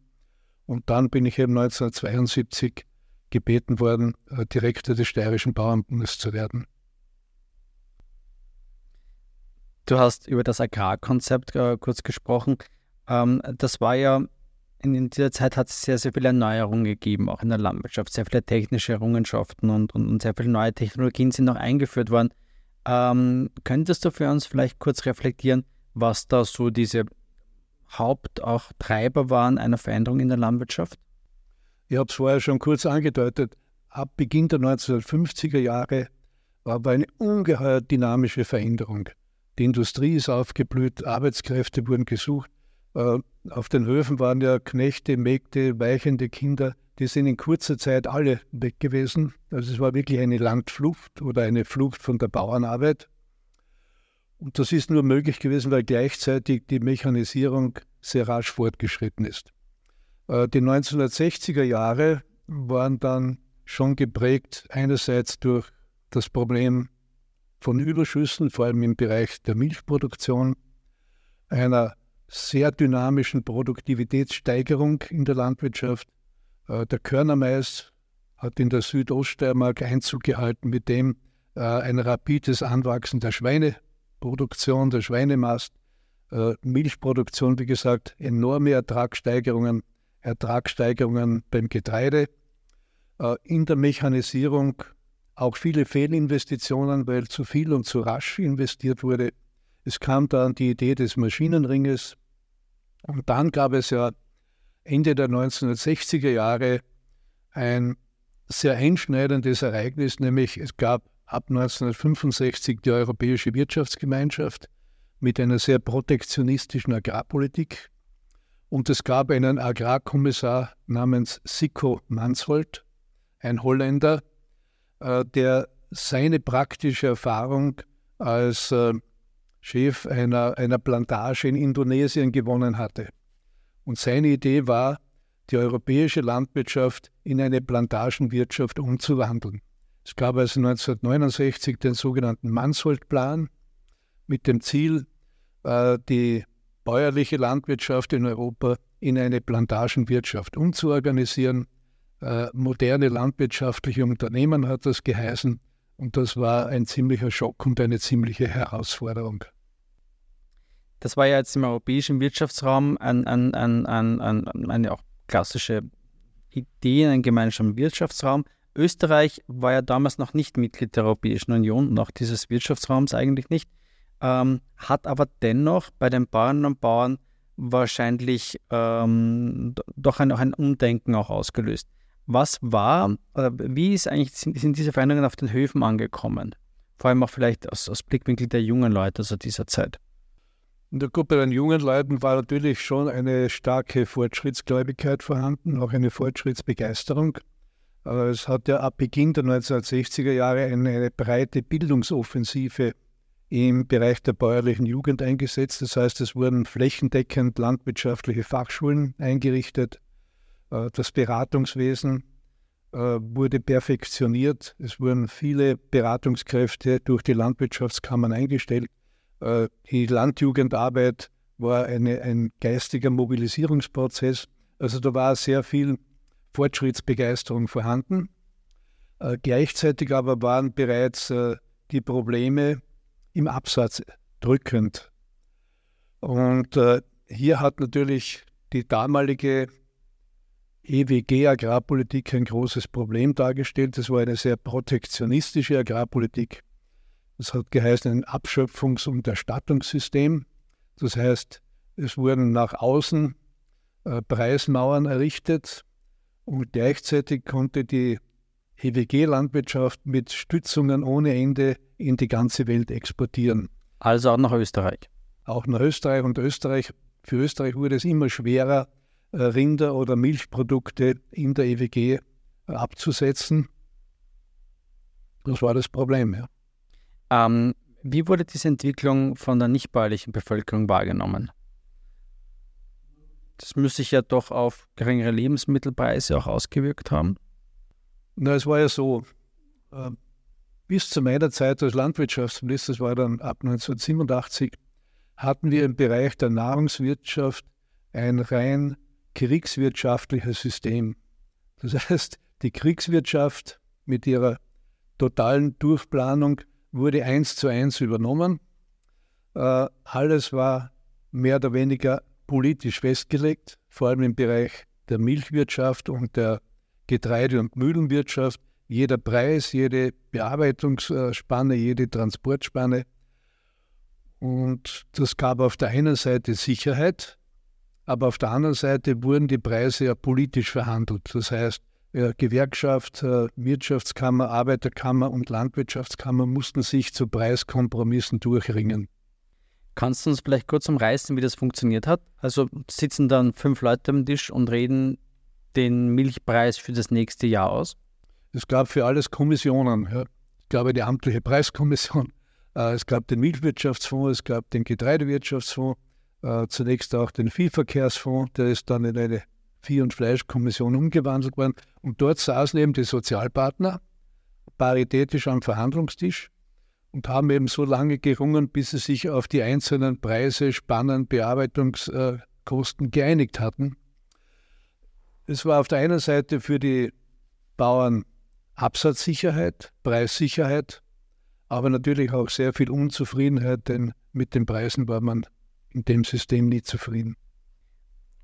Und 0.67 0.89
dann 0.91 1.11
bin 1.11 1.27
ich 1.27 1.39
eben 1.39 1.57
1972 1.57 2.85
gebeten 3.31 3.81
worden, 3.81 4.15
äh, 4.31 4.47
Direktor 4.47 4.95
des 4.95 5.09
Steirischen 5.09 5.55
Bauernbundes 5.55 6.19
zu 6.19 6.33
werden. 6.33 6.67
Du 9.89 9.99
hast 9.99 10.29
über 10.29 10.45
das 10.45 10.61
Agrarkonzept 10.61 11.57
äh, 11.57 11.79
kurz 11.81 12.03
gesprochen. 12.03 12.59
Ähm, 13.09 13.41
das 13.57 13.81
war 13.81 13.95
ja 13.95 14.21
in 14.83 15.09
dieser 15.09 15.33
Zeit 15.33 15.57
hat 15.57 15.71
es 15.71 15.81
sehr, 15.81 15.97
sehr 15.97 16.13
viele 16.13 16.29
Erneuerungen 16.29 16.85
gegeben, 16.85 17.31
auch 17.31 17.43
in 17.43 17.49
der 17.49 17.57
Landwirtschaft. 17.57 18.13
Sehr 18.13 18.27
viele 18.27 18.43
technische 18.43 18.93
Errungenschaften 18.93 19.71
und, 19.71 19.95
und, 19.95 20.07
und 20.07 20.21
sehr 20.21 20.35
viele 20.37 20.51
neue 20.51 20.75
Technologien 20.75 21.31
sind 21.31 21.47
noch 21.47 21.57
eingeführt 21.57 22.11
worden. 22.11 22.35
Ähm, 22.87 23.49
könntest 23.65 24.05
du 24.05 24.11
für 24.11 24.31
uns 24.31 24.45
vielleicht 24.45 24.79
kurz 24.79 25.07
reflektieren, 25.07 25.65
was 25.95 26.29
da 26.29 26.45
so 26.45 26.69
diese 26.69 27.05
Haupt 27.97 28.45
auch 28.45 28.71
Treiber 28.79 29.31
waren 29.31 29.57
einer 29.57 29.79
Veränderung 29.79 30.21
in 30.21 30.29
der 30.29 30.37
Landwirtschaft? 30.37 30.99
Ich 31.89 31.97
habe 31.97 32.09
es 32.11 32.15
vorher 32.15 32.41
schon 32.41 32.59
kurz 32.59 32.85
angedeutet. 32.85 33.57
Ab 33.89 34.11
Beginn 34.19 34.49
der 34.49 34.59
1950er 34.59 35.59
Jahre 35.59 36.09
war 36.65 36.75
aber 36.75 36.91
eine 36.91 37.07
ungeheuer 37.17 37.81
dynamische 37.81 38.45
Veränderung. 38.45 39.09
Die 39.59 39.65
Industrie 39.65 40.15
ist 40.15 40.29
aufgeblüht, 40.29 41.05
Arbeitskräfte 41.05 41.87
wurden 41.89 42.05
gesucht. 42.05 42.49
Äh, 42.95 43.19
auf 43.51 43.69
den 43.69 43.87
Höfen 43.87 44.21
waren 44.21 44.41
ja 44.41 44.61
Knechte, 44.61 45.17
Mägde, 45.17 45.81
weichende 45.81 46.29
Kinder. 46.29 46.77
Die 47.01 47.09
sind 47.09 47.27
in 47.27 47.37
kurzer 47.37 47.77
Zeit 47.77 48.07
alle 48.07 48.41
weg 48.53 48.79
gewesen. 48.79 49.35
Also 49.51 49.73
es 49.73 49.81
war 49.81 49.95
wirklich 49.95 50.21
eine 50.21 50.39
Landflucht 50.39 51.23
oder 51.23 51.43
eine 51.43 51.65
Flucht 51.65 52.01
von 52.03 52.19
der 52.19 52.29
Bauernarbeit. 52.29 53.09
Und 54.39 54.61
das 54.61 54.71
ist 54.71 54.91
nur 54.91 55.03
möglich 55.03 55.41
gewesen, 55.41 55.73
weil 55.73 55.83
gleichzeitig 55.83 56.67
die 56.71 56.79
Mechanisierung 56.79 57.81
sehr 58.01 58.29
rasch 58.29 58.53
fortgeschritten 58.53 59.25
ist. 59.25 59.53
Äh, 60.29 60.47
die 60.47 60.61
1960er 60.61 61.65
Jahre 61.65 62.23
waren 62.47 63.01
dann 63.01 63.39
schon 63.65 63.97
geprägt 63.97 64.67
einerseits 64.71 65.41
durch 65.41 65.69
das 66.11 66.31
Problem 66.31 66.89
von 67.61 67.81
Überschüssen, 67.81 68.51
vor 68.51 68.67
allem 68.67 68.83
im 68.83 68.97
Bereich 68.97 69.43
der 69.43 69.55
Milchproduktion, 69.55 70.57
einer 71.49 71.95
sehr 72.29 72.71
dynamischen 72.71 73.43
Produktivitätssteigerung 73.43 75.03
in 75.11 75.25
der 75.25 75.35
Landwirtschaft. 75.35 76.09
Äh, 76.69 76.87
der 76.87 76.99
Körnermais 76.99 77.93
hat 78.37 78.61
in 78.61 78.69
der 78.69 78.83
Südoststeiermark 78.83 79.83
Einzug 79.83 80.23
gehalten, 80.23 80.69
mit 80.69 80.89
dem 80.89 81.17
äh, 81.57 81.61
ein 81.61 81.99
rapides 81.99 82.63
Anwachsen 82.63 83.21
der 83.21 83.33
Schweineproduktion, 83.33 84.91
der 84.91 85.01
Schweinemast, 85.01 85.73
äh, 86.31 86.55
Milchproduktion, 86.61 87.59
wie 87.59 87.67
gesagt, 87.67 88.15
enorme 88.19 88.71
Ertragssteigerungen, 88.73 89.83
Ertragssteigerungen 90.21 91.45
beim 91.51 91.69
Getreide, 91.69 92.29
in 93.43 93.67
der 93.67 93.75
Mechanisierung 93.75 94.85
auch 95.41 95.57
viele 95.57 95.85
Fehlinvestitionen, 95.85 97.07
weil 97.07 97.29
zu 97.29 97.45
viel 97.45 97.73
und 97.73 97.87
zu 97.87 98.01
rasch 98.01 98.39
investiert 98.41 99.03
wurde. 99.03 99.33
Es 99.85 100.01
kam 100.01 100.29
dann 100.29 100.55
die 100.55 100.71
Idee 100.71 100.97
des 100.97 101.17
Maschinenringes. 101.17 102.17
Und 103.03 103.29
dann 103.29 103.51
gab 103.51 103.73
es 103.73 103.91
ja 103.91 104.11
Ende 104.83 105.15
der 105.15 105.29
1960er 105.29 106.31
Jahre 106.31 106.81
ein 107.53 107.97
sehr 108.49 108.77
einschneidendes 108.77 109.63
Ereignis, 109.63 110.19
nämlich 110.19 110.57
es 110.57 110.77
gab 110.77 111.05
ab 111.27 111.45
1965 111.51 112.81
die 112.81 112.91
Europäische 112.91 113.55
Wirtschaftsgemeinschaft 113.55 114.69
mit 115.21 115.39
einer 115.39 115.59
sehr 115.59 115.79
protektionistischen 115.79 116.93
Agrarpolitik. 116.93 117.91
Und 118.71 118.91
es 118.91 119.05
gab 119.05 119.31
einen 119.31 119.59
Agrarkommissar 119.59 120.73
namens 120.87 121.41
Sicko 121.45 122.01
Mansholt, 122.09 122.85
ein 123.39 123.63
Holländer, 123.63 124.23
der 125.01 125.69
seine 125.91 126.41
praktische 126.41 127.09
Erfahrung 127.09 127.81
als 128.19 128.73
äh, 128.73 128.93
Chef 129.61 130.07
einer, 130.07 130.57
einer 130.59 130.79
Plantage 130.79 131.49
in 131.49 131.57
Indonesien 131.57 132.33
gewonnen 132.33 132.79
hatte. 132.79 133.09
Und 133.85 133.99
seine 133.99 134.29
Idee 134.29 134.67
war, 134.67 134.99
die 135.51 135.57
europäische 135.57 136.21
Landwirtschaft 136.21 137.11
in 137.25 137.41
eine 137.41 137.61
Plantagenwirtschaft 137.61 138.79
umzuwandeln. 138.79 139.63
Es 140.05 140.15
gab 140.15 140.37
also 140.37 140.61
1969 140.61 141.79
den 141.79 141.95
sogenannten 141.95 142.51
Mansholt-Plan 142.51 143.49
mit 144.27 144.47
dem 144.47 144.61
Ziel, 144.61 145.07
äh, 145.65 145.99
die 146.09 146.45
bäuerliche 146.85 147.37
Landwirtschaft 147.37 148.13
in 148.13 148.27
Europa 148.27 148.77
in 149.01 149.19
eine 149.19 149.41
Plantagenwirtschaft 149.41 150.57
umzuorganisieren. 150.57 151.67
Äh, 152.21 152.49
moderne 152.53 153.09
landwirtschaftliche 153.09 154.05
Unternehmen 154.05 154.67
hat 154.67 154.87
das 154.87 155.05
geheißen. 155.05 155.61
Und 155.97 156.17
das 156.17 156.37
war 156.37 156.67
ein 156.67 156.87
ziemlicher 156.87 157.31
Schock 157.31 157.65
und 157.67 157.81
eine 157.81 157.99
ziemliche 157.99 158.49
Herausforderung. 158.49 159.45
Das 161.01 161.17
war 161.17 161.27
ja 161.27 161.39
jetzt 161.39 161.55
im 161.55 161.65
europäischen 161.65 162.21
Wirtschaftsraum 162.21 162.99
ein, 162.99 163.27
ein, 163.27 163.55
ein, 163.55 163.87
ein, 163.87 164.71
eine 164.71 164.93
auch 164.93 165.03
klassische 165.29 165.83
Idee, 166.51 167.07
ein 167.07 167.23
gemeinsamer 167.23 167.77
Wirtschaftsraum. 167.77 168.45
Österreich 168.75 169.43
war 169.47 169.73
ja 169.73 169.83
damals 169.83 170.19
noch 170.19 170.35
nicht 170.35 170.57
Mitglied 170.57 170.97
der 170.97 171.05
Europäischen 171.05 171.53
Union 171.53 171.89
und 171.89 171.99
auch 171.99 172.11
dieses 172.11 172.51
Wirtschaftsraums 172.51 173.15
eigentlich 173.15 173.51
nicht, 173.51 173.69
ähm, 174.21 174.61
hat 174.77 175.07
aber 175.07 175.27
dennoch 175.43 175.91
bei 175.99 176.11
den 176.11 176.27
Bauern 176.27 176.65
und 176.65 176.81
Bauern 176.81 177.19
wahrscheinlich 177.57 178.61
ähm, 178.71 179.75
doch 179.97 180.21
ein, 180.21 180.31
ein 180.33 180.55
Umdenken 180.55 181.15
auch 181.15 181.31
ausgelöst. 181.31 181.89
Was 182.31 182.59
war, 182.61 183.17
oder 183.33 183.51
wie 183.59 183.95
ist 183.95 184.07
eigentlich, 184.07 184.33
sind, 184.33 184.59
sind 184.59 184.77
diese 184.77 184.93
Veränderungen 184.93 185.25
auf 185.25 185.35
den 185.35 185.51
Höfen 185.51 185.83
angekommen? 185.83 186.55
Vor 186.99 187.09
allem 187.09 187.23
auch 187.23 187.31
vielleicht 187.31 187.73
aus, 187.73 187.89
aus 187.89 188.03
Blickwinkel 188.03 188.49
der 188.49 188.63
jungen 188.63 188.93
Leute 188.93 189.21
also 189.21 189.37
dieser 189.37 189.67
Zeit. 189.67 189.99
In 190.91 190.99
der 190.99 191.09
Gruppe 191.09 191.37
der 191.37 191.49
jungen 191.49 191.81
Leuten 191.81 192.21
war 192.21 192.37
natürlich 192.37 192.83
schon 192.83 193.09
eine 193.09 193.49
starke 193.49 194.05
Fortschrittsgläubigkeit 194.05 195.23
vorhanden, 195.23 195.81
auch 195.81 195.95
eine 195.95 196.11
Fortschrittsbegeisterung. 196.11 197.39
Aber 198.05 198.27
es 198.27 198.47
hat 198.47 198.69
ja 198.69 198.81
ab 198.81 198.99
Beginn 198.99 199.33
der 199.33 199.45
1960er 199.45 200.33
Jahre 200.33 200.65
eine, 200.65 200.91
eine 200.91 201.11
breite 201.11 201.63
Bildungsoffensive 201.63 202.93
im 203.49 203.87
Bereich 203.87 204.23
der 204.23 204.35
bäuerlichen 204.35 204.85
Jugend 204.85 205.23
eingesetzt. 205.23 205.81
Das 205.81 205.97
heißt, 205.97 206.21
es 206.21 206.37
wurden 206.37 206.67
flächendeckend 206.67 207.59
landwirtschaftliche 207.59 208.45
Fachschulen 208.45 209.15
eingerichtet. 209.17 209.99
Äh, 210.71 210.89
das 210.93 211.13
Beratungswesen 211.13 212.25
äh, 212.93 212.99
wurde 212.99 213.61
perfektioniert. 213.61 214.75
Es 214.79 215.01
wurden 215.01 215.29
viele 215.29 215.77
Beratungskräfte 215.77 217.01
durch 217.01 217.23
die 217.23 217.33
Landwirtschaftskammern 217.33 218.33
eingestellt. 218.33 218.89
Äh, 219.41 219.69
die 219.91 220.07
Landjugendarbeit 220.07 221.31
war 221.59 221.87
eine, 221.87 222.23
ein 222.23 222.53
geistiger 222.61 223.11
Mobilisierungsprozess. 223.11 224.47
Also 224.79 225.01
da 225.01 225.13
war 225.15 225.35
sehr 225.35 225.63
viel 225.63 225.99
Fortschrittsbegeisterung 226.55 227.69
vorhanden. 227.69 228.31
Gleichzeitig 229.43 230.15
aber 230.15 230.41
waren 230.41 230.73
bereits 230.73 231.33
die 231.91 232.01
Probleme 232.01 232.81
im 233.33 233.49
Absatz 233.49 234.01
drückend. 234.39 235.11
Und 236.21 236.79
hier 237.27 237.61
hat 237.61 237.81
natürlich 237.81 238.45
die 238.73 238.87
damalige 238.87 239.67
EWG-Agrarpolitik 240.89 242.33
ein 242.35 242.45
großes 242.45 242.89
Problem 242.89 243.35
dargestellt. 243.35 243.99
Es 243.99 244.09
war 244.09 244.21
eine 244.21 244.37
sehr 244.37 244.57
protektionistische 244.57 245.79
Agrarpolitik. 245.79 246.63
Das 247.37 247.53
hat 247.53 247.71
geheißen 247.71 248.11
ein 248.11 248.25
Abschöpfungs- 248.25 249.09
und 249.09 249.29
Erstattungssystem. 249.29 250.47
Das 250.99 251.17
heißt, 251.17 251.61
es 251.97 252.17
wurden 252.17 252.53
nach 252.53 252.75
außen 252.75 253.37
äh, 254.05 254.23
Preismauern 254.23 255.07
errichtet 255.07 255.85
und 256.45 256.73
gleichzeitig 256.73 257.45
konnte 257.45 257.85
die 257.85 258.19
EWG-Landwirtschaft 258.79 260.07
mit 260.07 260.33
Stützungen 260.33 261.03
ohne 261.03 261.35
Ende 261.35 261.77
in 261.99 262.17
die 262.17 262.29
ganze 262.29 262.67
Welt 262.67 262.91
exportieren. 262.91 263.69
Also 263.99 264.31
auch 264.31 264.39
nach 264.39 264.53
Österreich. 264.53 265.11
Auch 265.45 265.67
nach 265.67 265.81
Österreich 265.81 266.25
und 266.25 266.39
Österreich. 266.39 266.93
Für 267.23 267.37
Österreich 267.37 267.75
wurde 267.75 267.97
es 267.97 268.05
immer 268.05 268.31
schwerer, 268.31 268.89
Rinder- 269.33 269.95
oder 269.95 270.17
Milchprodukte 270.17 271.21
in 271.31 271.55
der 271.55 271.67
EWG 271.67 272.15
äh, 272.15 272.21
abzusetzen. 272.67 273.69
Das 275.45 275.63
war 275.63 275.75
das 275.75 275.89
Problem, 275.89 276.35
ja. 276.35 276.49
Ähm, 277.31 277.75
wie 278.03 278.27
wurde 278.27 278.45
diese 278.45 278.69
Entwicklung 278.69 279.37
von 279.37 279.59
der 279.59 279.69
nichtbäuerlichen 279.69 280.33
Bevölkerung 280.33 280.89
wahrgenommen? 280.89 281.51
Das 283.59 283.75
müsste 283.77 283.99
sich 283.99 284.13
ja 284.13 284.23
doch 284.23 284.51
auf 284.51 284.89
geringere 284.97 285.33
Lebensmittelpreise 285.33 286.37
auch 286.39 286.47
ausgewirkt 286.47 287.11
haben. 287.11 287.37
Na, 288.37 288.55
es 288.55 288.67
war 288.67 288.79
ja 288.79 288.89
so, 288.89 289.25
äh, 289.91 290.11
bis 290.87 291.11
zu 291.11 291.21
meiner 291.21 291.51
Zeit 291.51 291.83
als 291.83 291.95
Landwirtschaftsminister, 291.95 292.93
das 292.93 293.01
war 293.01 293.15
dann 293.15 293.41
ab 293.41 293.59
1987, 293.63 294.75
hatten 295.37 295.71
wir 295.71 295.85
im 295.85 295.97
Bereich 295.97 296.37
der 296.37 296.51
Nahrungswirtschaft 296.51 297.65
ein 298.13 298.39
rein 298.39 298.97
kriegswirtschaftliches 299.39 300.61
System. 300.61 301.15
Das 301.81 302.11
heißt, 302.11 302.41
die 302.63 302.73
Kriegswirtschaft 302.73 303.79
mit 304.05 304.27
ihrer 304.27 304.59
totalen 305.17 305.79
Durchplanung 305.79 306.61
wurde 306.91 307.25
eins 307.25 307.55
zu 307.55 307.69
eins 307.69 308.01
übernommen. 308.01 308.59
Äh, 309.55 309.87
alles 310.03 310.53
war 310.53 310.91
mehr 311.31 311.57
oder 311.57 311.73
weniger 311.73 312.23
politisch 312.49 313.01
festgelegt. 313.01 313.79
vor 313.89 314.09
allem 314.09 314.23
im 314.23 314.35
Bereich 314.35 314.87
der 315.09 315.19
Milchwirtschaft 315.19 316.09
und 316.09 316.37
der 316.37 316.61
Getreide- 317.07 317.61
und 317.61 317.77
Mühlenwirtschaft. 317.77 318.61
Jeder 318.89 319.19
Preis, 319.19 319.73
jede 319.73 320.13
Bearbeitungsspanne, 320.33 321.75
jede 321.75 322.11
Transportspanne. 322.11 323.05
Und 324.41 325.07
das 325.13 325.37
gab 325.37 325.61
auf 325.61 325.77
der 325.77 325.89
einen 325.89 326.17
Seite 326.17 326.55
Sicherheit, 326.55 327.38
aber 328.09 328.29
auf 328.29 328.39
der 328.39 328.51
anderen 328.51 328.75
Seite 328.75 329.23
wurden 329.23 329.49
die 329.49 329.59
Preise 329.59 330.07
ja 330.07 330.15
politisch 330.15 330.71
verhandelt. 330.71 331.29
Das 331.35 331.51
heißt, 331.51 331.83
Gewerkschaft, 332.39 333.23
äh, 333.23 333.49
Wirtschaftskammer, 333.55 334.49
Arbeiterkammer 334.49 335.31
und 335.31 335.51
Landwirtschaftskammer 335.51 336.47
mussten 336.47 336.83
sich 336.83 337.13
zu 337.13 337.27
Preiskompromissen 337.27 338.41
durchringen. 338.41 339.09
Kannst 339.95 340.25
du 340.25 340.31
uns 340.31 340.41
vielleicht 340.41 340.69
kurz 340.69 340.89
umreißen, 340.89 341.37
wie 341.37 341.43
das 341.43 341.55
funktioniert 341.55 342.07
hat? 342.07 342.23
Also 342.39 342.69
sitzen 342.91 343.29
dann 343.29 343.53
fünf 343.53 343.83
Leute 343.83 344.11
am 344.11 344.25
Tisch 344.25 344.51
und 344.51 344.71
reden 344.71 345.19
den 345.77 346.09
Milchpreis 346.09 346.79
für 346.79 346.93
das 346.93 347.11
nächste 347.11 347.47
Jahr 347.47 347.71
aus? 347.71 347.97
Es 348.53 348.67
gab 348.67 348.89
für 348.89 349.05
alles 349.05 349.31
Kommissionen. 349.31 350.09
Ja. 350.11 350.23
Ich 350.63 350.69
glaube, 350.71 350.95
die 350.95 351.03
amtliche 351.03 351.43
Preiskommission, 351.43 352.33
äh, 352.75 352.95
es 352.95 353.05
gab 353.05 353.27
den 353.27 353.41
Milchwirtschaftsfonds, 353.41 354.39
es 354.39 354.45
gab 354.45 354.71
den 354.71 354.85
Getreidewirtschaftsfonds, 354.85 356.01
äh, 356.43 356.67
zunächst 356.69 357.15
auch 357.15 357.31
den 357.31 357.51
Viehverkehrsfonds, 357.51 358.53
der 358.55 358.67
ist 358.67 358.91
dann 358.91 359.05
in 359.05 359.17
eine 359.17 359.43
Vieh- 359.81 360.03
und 360.03 360.15
Fleischkommission 360.15 360.97
umgewandelt 360.97 361.57
worden. 361.57 361.75
Und 362.03 362.21
dort 362.21 362.39
saßen 362.39 362.79
eben 362.79 362.93
die 362.93 363.05
Sozialpartner 363.05 364.01
paritätisch 364.77 365.49
am 365.49 365.63
Verhandlungstisch 365.63 366.51
und 367.11 367.29
haben 367.29 367.51
eben 367.51 367.69
so 367.69 367.85
lange 367.85 368.19
gerungen, 368.19 368.69
bis 368.69 368.91
sie 368.91 368.99
sich 368.99 369.31
auf 369.31 369.49
die 369.49 369.63
einzelnen 369.63 370.21
Preise, 370.21 370.73
Spannen, 370.73 371.27
Bearbeitungskosten 371.27 373.11
geeinigt 373.11 373.61
hatten. 373.61 373.97
Es 375.47 375.65
war 375.65 375.81
auf 375.81 375.89
der 375.89 375.99
einen 375.99 376.19
Seite 376.19 376.61
für 376.61 376.79
die 376.79 377.13
Bauern 377.77 378.25
Absatzsicherheit, 378.75 379.93
Preissicherheit, 380.03 381.03
aber 381.69 381.91
natürlich 381.91 382.33
auch 382.33 382.49
sehr 382.49 382.73
viel 382.73 382.91
Unzufriedenheit, 382.91 383.89
denn 383.89 384.13
mit 384.33 384.55
den 384.55 384.67
Preisen 384.67 385.09
war 385.09 385.21
man 385.21 385.47
in 385.91 386.05
dem 386.05 386.25
System 386.25 386.69
nie 386.69 386.83
zufrieden. 386.83 387.37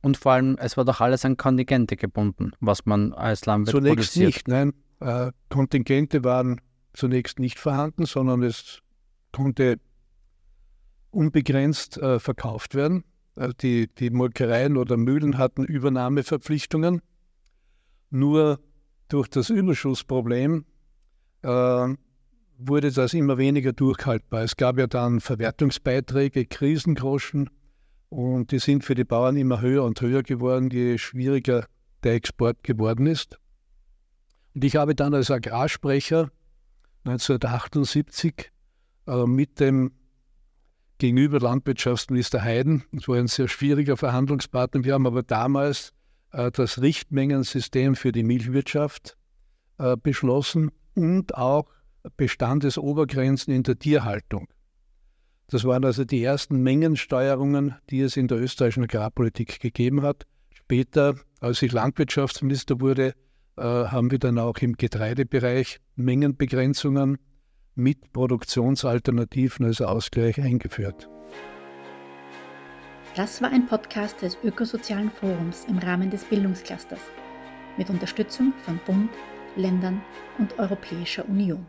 Und 0.03 0.19
vor 0.19 0.33
allem, 0.33 0.57
es 0.59 0.77
war 0.77 0.85
doch 0.85 1.01
alles 1.01 1.25
an 1.25 1.37
Kontingente 1.37 1.97
gebunden, 1.97 2.53
was 2.61 2.85
man 2.85 3.13
als 3.15 3.47
Landwirt 3.47 3.75
Zunächst 3.77 3.97
produziert. 3.97 4.27
nicht, 4.27 4.49
nein. 4.49 4.75
Äh, 5.01 5.33
Kontingente 5.49 6.25
waren 6.25 6.61
zunächst 6.93 7.39
nicht 7.39 7.59
vorhanden, 7.59 8.05
sondern 8.07 8.43
es 8.43 8.81
konnte 9.33 9.81
unbegrenzt 11.11 11.97
äh, 11.99 12.19
verkauft 12.19 12.75
werden. 12.75 13.05
Also 13.37 13.55
die, 13.55 13.89
die 13.89 14.11
Molkereien 14.11 14.77
oder 14.77 14.97
Mühlen 14.97 15.39
hatten 15.39 15.65
Übernahmeverpflichtungen. 15.65 17.01
Nur 18.11 18.61
durch 19.09 19.29
das 19.29 19.51
Überschussproblem 19.51 20.67
äh, 21.43 21.95
wurde 22.59 22.91
das 22.93 23.15
immer 23.15 23.39
weniger 23.39 23.73
durchhaltbar. 23.73 24.43
Es 24.43 24.57
gab 24.57 24.79
ja 24.79 24.87
dann 24.87 25.21
Verwertungsbeiträge, 25.21 26.47
Krisengroschen, 26.47 27.51
und 28.09 28.53
die 28.53 28.61
sind 28.61 28.85
für 28.85 28.95
die 28.95 29.05
Bauern 29.05 29.37
immer 29.37 29.61
höher 29.61 29.83
und 29.83 30.01
höher 30.01 30.23
geworden, 30.23 30.71
je 30.71 30.99
schwieriger 30.99 31.67
der 32.05 32.15
Export 32.15 32.63
geworden 32.63 33.07
ist. 33.07 33.39
Und 34.55 34.63
ich 34.63 34.77
habe 34.77 34.95
dann 34.95 35.15
als 35.15 35.33
Agrarsprecher 35.33 36.31
1978 37.05 38.53
äh, 39.07 39.27
mit 39.27 39.59
dem 39.59 39.93
gegenüber 40.99 41.41
Landwirtschaftsminister 41.41 42.41
Heiden, 42.41 42.85
das 42.93 43.09
war 43.09 43.17
ein 43.17 43.27
sehr 43.27 43.49
schwieriger 43.49 43.97
Verhandlungspartner, 43.97 44.85
wir 44.85 44.95
haben 44.95 45.09
aber 45.09 45.25
damals 45.25 45.93
äh, 46.31 46.53
das 46.53 46.81
Richtmengensystem 46.81 47.97
für 47.97 48.13
die 48.13 48.23
Milchwirtschaft 48.23 49.17
äh, 49.79 49.97
beschlossen 49.97 50.71
und 50.95 51.35
auch 51.35 51.67
Bestandesobergrenzen 52.17 53.53
in 53.55 53.63
der 53.63 53.79
Tierhaltung. 53.79 54.49
Das 55.49 55.65
waren 55.65 55.85
also 55.85 56.05
die 56.05 56.23
ersten 56.23 56.63
Mengensteuerungen, 56.63 57.77
die 57.91 58.01
es 58.01 58.17
in 58.17 58.29
der 58.29 58.39
österreichischen 58.39 58.85
Agrarpolitik 58.85 59.61
gegeben 59.61 60.03
hat. 60.03 60.27
Später, 60.53 61.17
als 61.41 61.61
ich 61.63 61.73
Landwirtschaftsminister 61.73 62.81
wurde, 62.81 63.15
äh, 63.57 63.63
haben 63.63 64.11
wir 64.11 64.19
dann 64.19 64.39
auch 64.39 64.59
im 64.59 64.75
Getreidebereich 64.75 65.81
Mengenbegrenzungen 65.97 67.19
mit 67.75 68.13
Produktionsalternativen 68.13 69.67
als 69.67 69.81
Ausgleich 69.81 70.41
eingeführt. 70.41 71.09
Das 73.15 73.41
war 73.43 73.51
ein 73.51 73.67
Podcast 73.67 74.23
des 74.23 74.37
Ökosozialen 74.43 75.11
Forums 75.11 75.67
im 75.69 75.79
Rahmen 75.79 76.11
des 76.11 76.25
Bildungsclusters 76.25 77.01
mit 77.77 77.91
Unterstützung 77.91 78.53
von 78.65 78.81
Bund, 78.87 79.11
Ländern 79.57 80.03
und 80.39 80.59
Europäischer 80.59 81.29
Union. 81.29 81.65